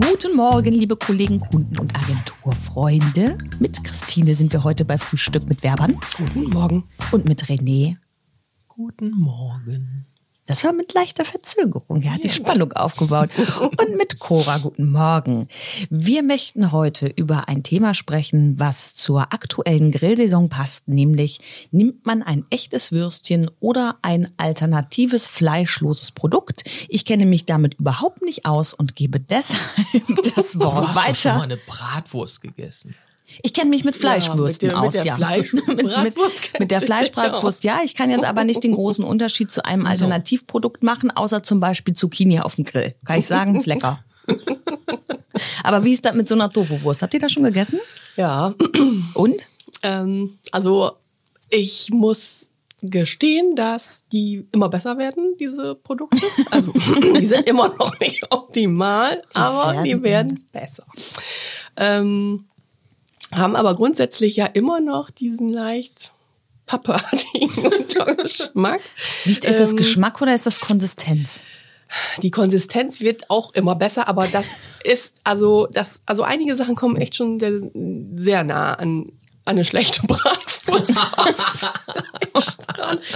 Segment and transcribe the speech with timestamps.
[0.00, 3.36] Guten Morgen, liebe Kollegen, Kunden und Agenturfreunde.
[3.58, 5.98] Mit Christine sind wir heute bei Frühstück mit Werbern.
[6.16, 6.84] Guten Morgen.
[7.10, 7.96] Und mit René.
[8.68, 10.07] Guten Morgen.
[10.48, 12.00] Das war mit leichter Verzögerung.
[12.00, 13.28] Er hat die Spannung aufgebaut.
[13.60, 15.46] Und mit Cora, guten Morgen.
[15.90, 21.40] Wir möchten heute über ein Thema sprechen, was zur aktuellen Grillsaison passt, nämlich
[21.70, 26.64] nimmt man ein echtes Würstchen oder ein alternatives fleischloses Produkt?
[26.88, 29.60] Ich kenne mich damit überhaupt nicht aus und gebe deshalb
[30.34, 31.12] das Wort du hast weiter.
[31.12, 32.94] Doch schon mal eine Bratwurst gegessen.
[33.42, 35.16] Ich kenne mich mit Fleischwürsten Ja, mit aus, der- ja.
[35.18, 36.18] Mit,
[36.60, 37.80] mit der Fleischbratwurst, ja.
[37.84, 41.94] Ich kann jetzt aber nicht den großen Unterschied zu einem Alternativprodukt machen, außer zum Beispiel
[41.94, 42.94] Zucchini auf dem Grill.
[43.04, 44.02] Kann ich sagen, ist lecker.
[45.62, 47.02] aber wie ist das mit so einer Tofu-Wurst?
[47.02, 47.78] Habt ihr das schon gegessen?
[48.16, 48.54] Ja,
[49.14, 49.48] Und?
[49.82, 50.92] ähm, also
[51.50, 52.50] ich muss
[52.82, 56.20] gestehen, dass die immer besser werden, diese Produkte.
[56.50, 56.72] Also
[57.18, 60.84] die sind immer noch nicht optimal, aber werden- die werden besser.
[61.76, 62.44] Ähm,
[63.32, 66.12] haben aber grundsätzlich ja immer noch diesen leicht
[66.66, 67.50] pappartigen
[68.22, 68.80] Geschmack.
[69.24, 71.42] Nicht, ist das Ähm, Geschmack oder ist das Konsistenz?
[72.22, 74.46] Die Konsistenz wird auch immer besser, aber das
[74.84, 77.62] ist, also, das, also einige Sachen kommen echt schon sehr,
[78.16, 79.12] sehr nah an,
[79.46, 80.92] an eine schlechte Bratwurst.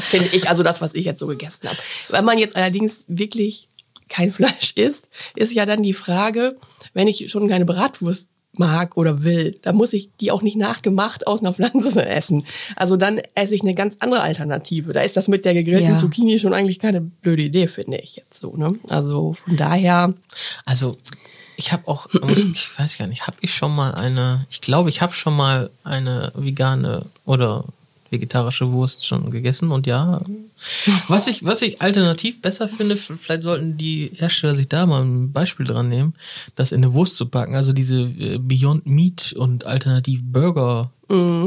[0.04, 1.76] Finde ich, also das, was ich jetzt so gegessen habe.
[2.08, 3.68] Wenn man jetzt allerdings wirklich
[4.08, 6.56] kein Fleisch isst, ist ja dann die Frage,
[6.94, 11.26] wenn ich schon keine Bratwurst mag oder will, dann muss ich die auch nicht nachgemacht
[11.26, 12.44] aus einer Pflanze essen.
[12.76, 14.92] Also dann esse ich eine ganz andere Alternative.
[14.92, 15.96] Da ist das mit der gegrillten Ja.
[15.96, 18.56] Zucchini schon eigentlich keine blöde Idee, finde ich jetzt so.
[18.56, 18.74] Ne?
[18.90, 20.12] Also von daher,
[20.66, 20.96] Also
[21.56, 25.00] ich habe auch, ich weiß gar nicht, habe ich schon mal eine, ich glaube, ich
[25.00, 27.64] habe schon mal eine vegane oder
[28.12, 30.20] vegetarische Wurst schon gegessen und ja,
[31.08, 35.32] was ich, was ich alternativ besser finde, vielleicht sollten die Hersteller sich da mal ein
[35.32, 36.14] Beispiel dran nehmen,
[36.54, 40.90] das in eine Wurst zu packen, also diese äh, Beyond Meat und Alternativ Burger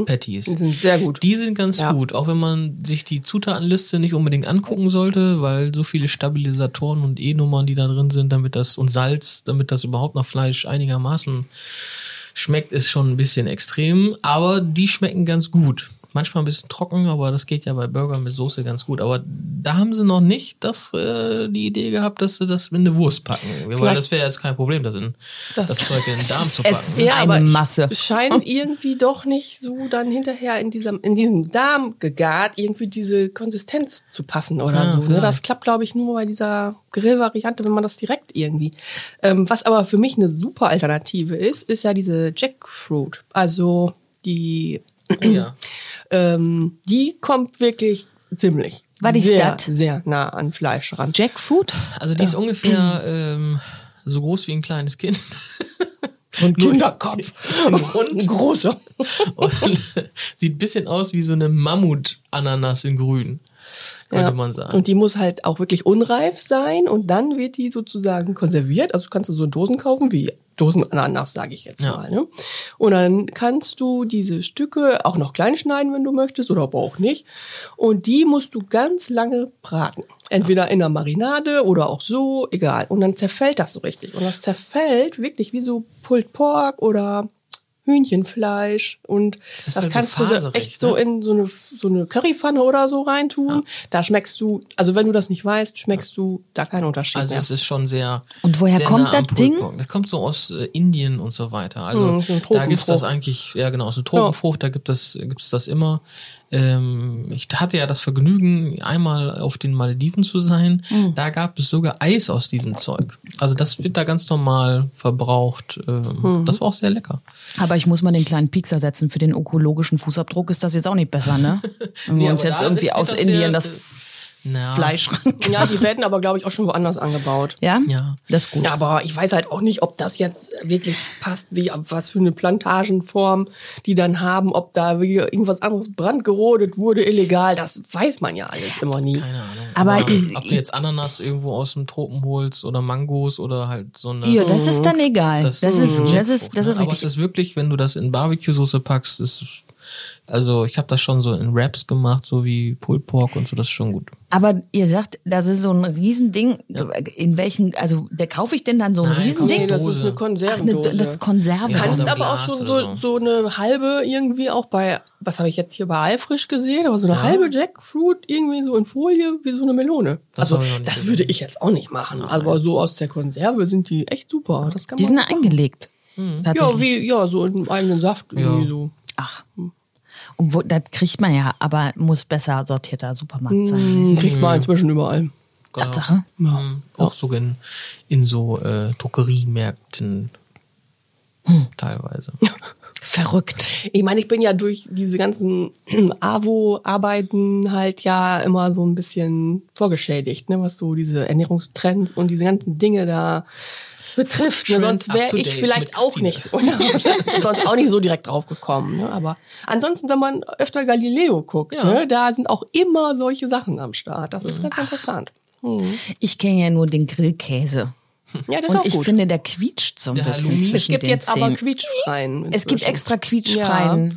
[0.04, 0.44] Patties.
[0.44, 1.20] die sind sehr gut.
[1.24, 1.90] Die sind ganz Ja.
[1.90, 7.02] gut, auch wenn man sich die Zutatenliste nicht unbedingt angucken sollte, weil so viele Stabilisatoren
[7.02, 10.66] und E-Nummern, die da drin sind, damit das und Salz, damit das überhaupt nach Fleisch
[10.66, 11.46] einigermaßen
[12.32, 15.90] schmeckt, ist schon ein bisschen extrem, aber die schmecken ganz gut.
[16.16, 19.02] Manchmal ein bisschen trocken, aber das geht ja bei Burger mit Soße ganz gut.
[19.02, 19.22] Aber
[19.62, 22.96] da haben sie noch nicht das, äh, die Idee gehabt, dass sie das in eine
[22.96, 23.46] Wurst packen.
[23.66, 25.14] Weil das wäre jetzt kein Problem, das, in,
[25.54, 27.06] das, Das- Zeug in den Darm zu Es- packen.
[27.06, 27.88] Ja, eine Masse.
[27.90, 32.86] Es scheint irgendwie doch nicht so dann hinterher in diesem, in diesem Darm gegart irgendwie
[32.86, 35.00] diese Konsistenz zu passen oder Ja, so.
[35.02, 35.20] Ne?
[35.20, 38.70] Das klappt, glaube ich, nur bei dieser Grillvariante, wenn man das direkt irgendwie.
[39.22, 43.22] Ähm, was aber für mich eine super Alternative ist, ist ja diese Jackfruit.
[43.34, 43.92] Also
[44.24, 44.80] die,
[45.22, 45.54] ja.
[46.10, 48.84] Ähm, die kommt wirklich ziemlich.
[49.00, 49.64] Was ist sehr, das?
[49.66, 51.12] sehr nah an Fleisch ran.
[51.14, 51.72] Jackfruit?
[52.00, 53.60] Also die ist ungefähr ähm,
[54.04, 55.20] so groß wie ein kleines Kind.
[56.42, 57.32] Und Kinderkopf.
[57.66, 58.80] Ein großer.
[59.36, 59.52] Und
[60.34, 63.40] sieht ein bisschen aus wie so eine Mammut-Ananas in grün,
[64.10, 64.76] könnte man sagen.
[64.76, 68.94] Und die muss halt auch wirklich unreif sein und dann wird die sozusagen konserviert.
[68.94, 71.96] Also kannst du so Dosen kaufen wie Dosen Ananas, sage ich jetzt Ja.
[71.96, 72.10] mal.
[72.10, 72.26] Ne?
[72.78, 76.78] Und dann kannst du diese Stücke auch noch klein schneiden, wenn du möchtest, oder aber
[76.78, 77.24] auch nicht.
[77.76, 80.04] Und die musst du ganz lange braten.
[80.30, 82.86] Entweder in der Marinade oder auch so, egal.
[82.88, 84.14] Und dann zerfällt das so richtig.
[84.14, 87.28] Und das zerfällt wirklich wie so Pulled Pork oder
[87.86, 91.00] Hühnchenfleisch und Das das, halt so kannst du so faserig, echt so ne?
[91.00, 93.64] in so eine, so eine Currypfanne oder so reintun.
[93.90, 97.32] Da schmeckst du, also wenn du das nicht weißt, schmeckst du da keinen Unterschied Also
[97.32, 97.40] mehr.
[97.40, 98.22] es ist schon sehr.
[98.42, 99.56] Und woher sehr kommt nah das Ding?
[99.78, 101.82] Das kommt so aus äh, Indien und so weiter.
[101.82, 105.16] Also Hm, so da gibt's das eigentlich, ja genau, so eine Tropenfrucht, da gibt es
[105.20, 106.00] gibt's das immer.
[106.52, 110.82] Ähm, ich hatte ja das Vergnügen, einmal auf den Malediven zu sein.
[110.88, 111.14] Hm.
[111.14, 113.18] Da gab es sogar Eis aus diesem Zeug.
[113.38, 115.80] Also das wird da ganz normal verbraucht.
[115.88, 116.44] Ähm, Hm.
[116.44, 117.20] Das war auch sehr lecker.
[117.58, 119.10] Aber ich muss mal den kleinen Piekser setzen.
[119.10, 121.60] Für den ökologischen Fußabdruck ist das jetzt auch nicht besser, ne?
[122.06, 123.70] Wenn wir Nee, uns aber jetzt irgendwie aus das Indien sehr, das
[124.46, 125.34] äh, Na, Fleisch ran.
[125.50, 127.54] ja, die werden aber, glaube ich, auch schon woanders angebaut.
[127.60, 127.80] Ja?
[127.86, 128.16] Ja.
[128.28, 128.64] Das ist gut.
[128.64, 132.18] Ja, aber ich weiß halt auch nicht, ob das jetzt wirklich passt, wie was für
[132.18, 133.48] eine Plantagenform
[133.86, 138.78] die dann haben, ob da irgendwas anderes brandgerodet wurde, illegal, das weiß man ja alles
[138.80, 139.14] immer nie.
[139.18, 139.66] Keine Ahnung.
[139.74, 143.68] Aber Aber, ich- ob du jetzt Ananas irgendwo aus dem Tropen holst oder Mangos oder
[143.68, 144.26] halt so eine.
[144.28, 145.42] Ja, das ist dann egal.
[145.42, 146.82] Das, ist, das ist, das ist ne?
[146.82, 146.92] Aber richtig.
[146.94, 149.44] es ist wirklich, wenn du das in Barbecue-Soße packst, ist
[150.26, 153.54] Also ich habe das schon so in Wraps gemacht, so wie Pulled Pork und so,
[153.56, 154.10] das ist schon gut.
[154.30, 156.58] Aber ihr sagt, das ist so ein Riesending.
[157.14, 159.60] In welchen, also der kaufe ich denn dann so ein Nein, Riesending?
[159.62, 161.70] Nee, das ist eine Ach, eine, das ist Konserve.
[161.72, 163.16] Ja, kannst aber auch schon so, so.
[163.16, 167.06] eine halbe irgendwie auch bei, was habe ich jetzt hier bei Alfrisch gesehen, aber so
[167.06, 167.22] eine Ja.
[167.22, 170.18] halbe Jackfruit irgendwie so in Folie wie so eine Melone.
[170.34, 171.08] Das also das gesehen.
[171.10, 174.70] würde ich jetzt auch nicht machen, aber so aus der Konserve sind die echt super.
[174.72, 175.90] Das kann Die man sind eingelegt.
[176.16, 176.80] ja Tatsächlich.
[177.02, 178.68] wie ja so in eigenen Saft irgendwie Ja.
[178.70, 178.90] so.
[179.16, 179.44] Ach.
[180.36, 183.78] Und wo, das kriegt man ja, aber muss besser sortierter Supermarkt sein.
[183.78, 185.30] Hm, Kriegt man inzwischen überall.
[185.72, 186.24] Tatsache.
[186.38, 186.60] Ja.
[186.60, 186.82] Mhm.
[186.96, 187.56] Auch so in,
[188.08, 190.30] in so äh, Drogeriemärkten
[191.76, 192.32] teilweise.
[193.02, 193.70] Verrückt.
[193.92, 195.70] Ich meine, ich bin ja durch diese ganzen
[196.20, 202.44] AWO-Arbeiten halt ja immer so ein bisschen vorgeschädigt, ne, was so diese Ernährungstrends und diese
[202.44, 203.44] ganzen Dinge da
[204.14, 204.68] betrifft.
[204.68, 204.80] Ne?
[204.80, 206.28] Sonst wäre ich vielleicht auch Christine.
[206.28, 206.58] nicht so,
[207.40, 208.98] sonst auch nicht so direkt drauf gekommen.
[208.98, 209.10] Ne?
[209.10, 209.36] Aber
[209.66, 211.84] ansonsten, wenn man öfter Galileo guckt, Ja.
[211.84, 214.34] ne, da sind auch immer solche Sachen am Start.
[214.34, 215.32] Das ist ganz interessant.
[215.62, 215.98] Hm.
[216.20, 217.92] Ich kenne ja nur den Grillkäse.
[218.48, 219.04] Ja, das ist Und auch ich gut.
[219.06, 220.64] finde, der quietscht so ein Der bisschen Halloumi.
[220.64, 221.56] es zwischen gibt den jetzt aber Zähnen.
[221.56, 222.52] quietschfreien.
[222.52, 224.10] Es gibt extra quietschfreien.
[224.10, 224.16] Ja,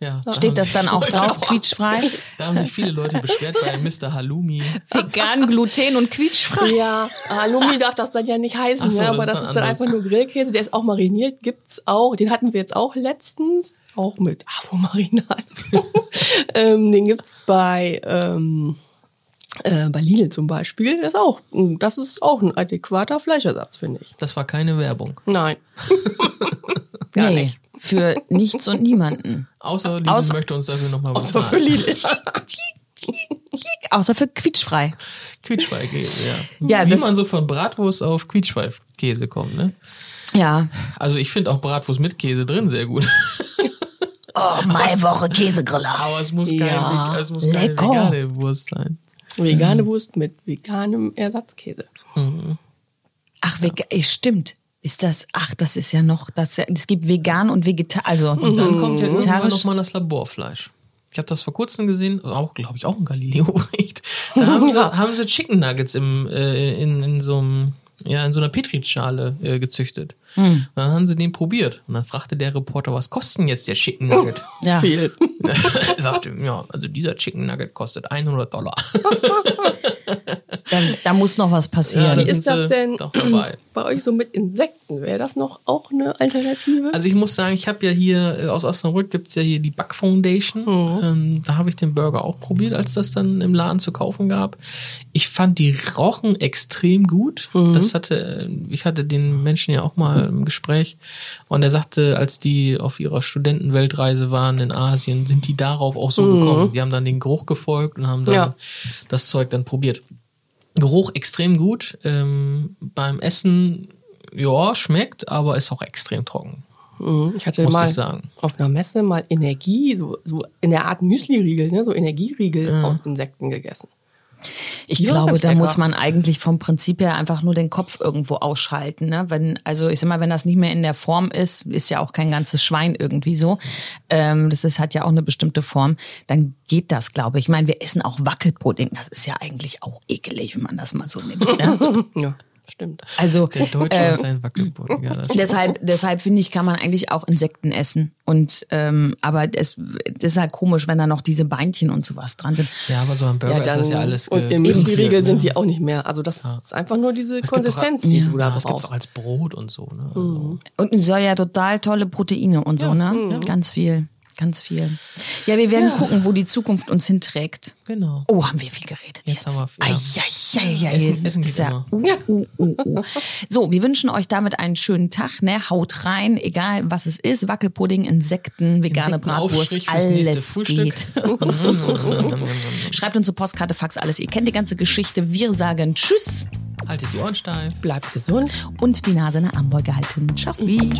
[0.00, 2.10] da haben Steht das dann auch drauf, auch- quietschfrei?
[2.38, 4.12] Da haben sich viele Leute beschwert bei Mr.
[4.14, 4.62] Halloumi.
[4.90, 6.70] Vegan, Gluten und quietschfrei.
[6.74, 9.06] Ja, Halloumi darf das dann ja nicht heißen, so, ne?
[9.06, 10.52] das aber ist das dann ist dann einfach nur Grillkäse.
[10.52, 12.16] Der ist auch mariniert, gibt's auch.
[12.16, 15.44] Den hatten wir jetzt auch letztens, auch mit Avo-Marinat.
[16.54, 18.76] ähm, den gibt's bei ähm,
[19.64, 20.98] äh, bei Lidl zum Beispiel.
[21.02, 24.14] Das ist auch, das ist auch ein adäquater Fleischersatz, finde ich.
[24.18, 25.20] Das war keine Werbung.
[25.26, 25.56] Nein,
[27.12, 27.60] gar nee, nicht.
[27.78, 29.48] für nichts und niemanden.
[29.58, 31.56] Außer Lidl Außer- möchte uns dafür nochmal Außer für.
[31.58, 31.94] Lidl.
[33.90, 34.94] Außer für quietschfrei.
[35.42, 36.34] Quietschweihkäse, ja.
[36.80, 39.72] Ja, Wie das- man so von Bratwurst auf Quietschweihkäse kommt, ne?
[40.32, 40.68] Ja.
[40.98, 43.06] Also ich finde auch Bratwurst mit Käse drin sehr gut.
[44.34, 45.98] Oh, Maiwoche Käsegriller.
[45.98, 47.88] Aber es muss, kein, Ja, es muss keine lecker.
[47.90, 48.98] vegane Wurst sein.
[49.36, 51.86] Vegane Wurst mit veganem Ersatzkäse.
[53.40, 54.54] Ach, vega eh, stimmt.
[54.82, 58.56] Ist das, ach, das ist ja noch, das, es gibt vegan und vegetar, also Und
[58.56, 59.52] dann kommt ja irgendwann vegetarisch.
[59.54, 60.70] nochmal das Laborfleisch.
[61.12, 64.00] Ich habe das vor kurzem gesehen, auch glaube ich auch ein Galileo-Bericht.
[64.34, 67.72] Da haben sie, haben sie Chicken Nuggets im, äh, in, in so einem,
[68.04, 70.14] ja, in so einer Petrischale äh, gezüchtet.
[70.34, 70.66] Hm.
[70.76, 71.82] Dann haben sie den probiert.
[71.88, 74.40] Und dann fragte der Reporter, was kostet denn jetzt der Chicken Nugget?
[74.62, 74.80] Ja.
[74.80, 75.12] Viel.
[75.42, 78.74] er sagte, ja, also dieser Chicken Nugget kostet 100 Dollar.
[80.70, 82.18] Da, da muss noch was Ja, passieren.
[82.18, 83.56] da Wie ist das denn doch dabei.
[83.74, 85.00] bei euch so mit Insekten?
[85.00, 86.90] Wäre das noch auch eine Alternative?
[86.92, 89.70] Also ich muss sagen, ich habe ja hier äh, aus Osnabrück gibt's ja hier die
[89.70, 90.64] Bug Foundation.
[91.02, 94.28] Ähm, da habe ich den Burger auch probiert, als das dann im Laden zu kaufen
[94.28, 94.56] gab.
[95.12, 97.50] Ich fand die rochen extrem gut.
[97.72, 100.96] Das hatte, äh, ich hatte den Menschen ja auch mal im Gespräch
[101.48, 106.10] und er sagte, als die auf ihrer Studentenweltreise waren in Asien, sind die darauf auch
[106.10, 106.72] so gekommen.
[106.72, 108.54] Die haben dann den Geruch gefolgt und haben dann Ja.
[109.08, 110.02] das Zeug dann probiert.
[110.80, 111.98] Geruch extrem gut.
[112.04, 113.88] Ähm, beim Essen,
[114.34, 116.64] ja, schmeckt, aber ist auch extrem trocken.
[116.98, 117.32] Mhm.
[117.36, 118.30] Ich hatte Muss mal ich sagen.
[118.40, 123.00] auf einer Messe mal Energie, so, so in der Art Müsli-Riegel, ne, so Energieriegel aus
[123.00, 123.88] Insekten gegessen.
[124.86, 128.36] Ich Ja, glaube, da muss man eigentlich vom Prinzip her einfach nur den Kopf irgendwo
[128.36, 129.06] ausschalten.
[129.06, 129.26] Ne?
[129.28, 132.00] Wenn, also ich sag mal, wenn das nicht mehr in der Form ist, ist ja
[132.00, 133.58] auch kein ganzes Schwein irgendwie so.
[134.08, 135.96] Ähm, das ist, hat ja auch eine bestimmte Form.
[136.26, 137.46] Dann geht das, glaube ich.
[137.46, 138.90] Ich meine, wir essen auch Wackelpudding.
[138.92, 141.58] Das ist ja eigentlich auch ekelig, wenn man das mal so nimmt.
[141.58, 142.04] Ne?
[142.16, 142.34] Ja,
[142.70, 143.02] stimmt.
[143.16, 145.02] Also Der Deutsche äh, und sein Wackelpudding.
[145.02, 148.12] Ja, das deshalb, deshalb finde ich, kann man eigentlich auch Insekten essen.
[148.24, 149.80] Und ähm, aber es
[150.18, 152.68] das ist halt komisch, wenn da noch diese Beinchen und sowas dran sind.
[152.88, 155.24] ja, aber so am Burger Ja, dann, ist das ja alles und im Müsli-Riegel geführt,
[155.24, 155.40] sind ne?
[155.40, 156.06] die auch nicht mehr.
[156.06, 158.84] Also das ist einfach nur diese Es gibt Konsistenz, die du da ja, das gibt's
[158.84, 159.86] auch als Brot und so.
[159.86, 160.04] Ne?
[160.08, 160.60] Also, Mhm.
[160.76, 163.40] Und es soll ja total tolle Proteine und so, ne?
[163.44, 164.06] Ganz viel.
[164.40, 164.88] Ganz viel.
[165.44, 167.74] Ja, wir werden gucken, wo die Zukunft uns hinträgt.
[167.84, 168.24] Genau.
[168.26, 169.44] Oh, haben wir viel geredet jetzt.
[169.44, 170.22] Jetzt haben wir viel, ja.
[170.62, 170.94] Eieieiei.
[170.96, 171.58] Essen- Essen Das ist geht
[172.06, 173.02] ja, uh, uh, uh, uh.
[173.50, 175.42] So, wir wünschen euch damit einen schönen Tag.
[175.42, 175.68] Ne?
[175.68, 177.48] Haut rein, egal was es ist.
[177.48, 181.08] Wackelpudding, Insekten, vegane Bratwurst, fürs nächste alles geht.
[182.94, 184.18] Schreibt uns zur Postkarte, Fax, alles.
[184.20, 185.30] Ihr kennt die ganze Geschichte.
[185.30, 186.46] Wir sagen Tschüss
[186.88, 187.74] Haltet die Ohren steif.
[187.82, 188.50] Bleibt gesund.
[188.80, 190.34] und die Nase in der Armbeuge halten.
[190.34, 190.54] Ciao.
[190.54, 190.98] Tschüss.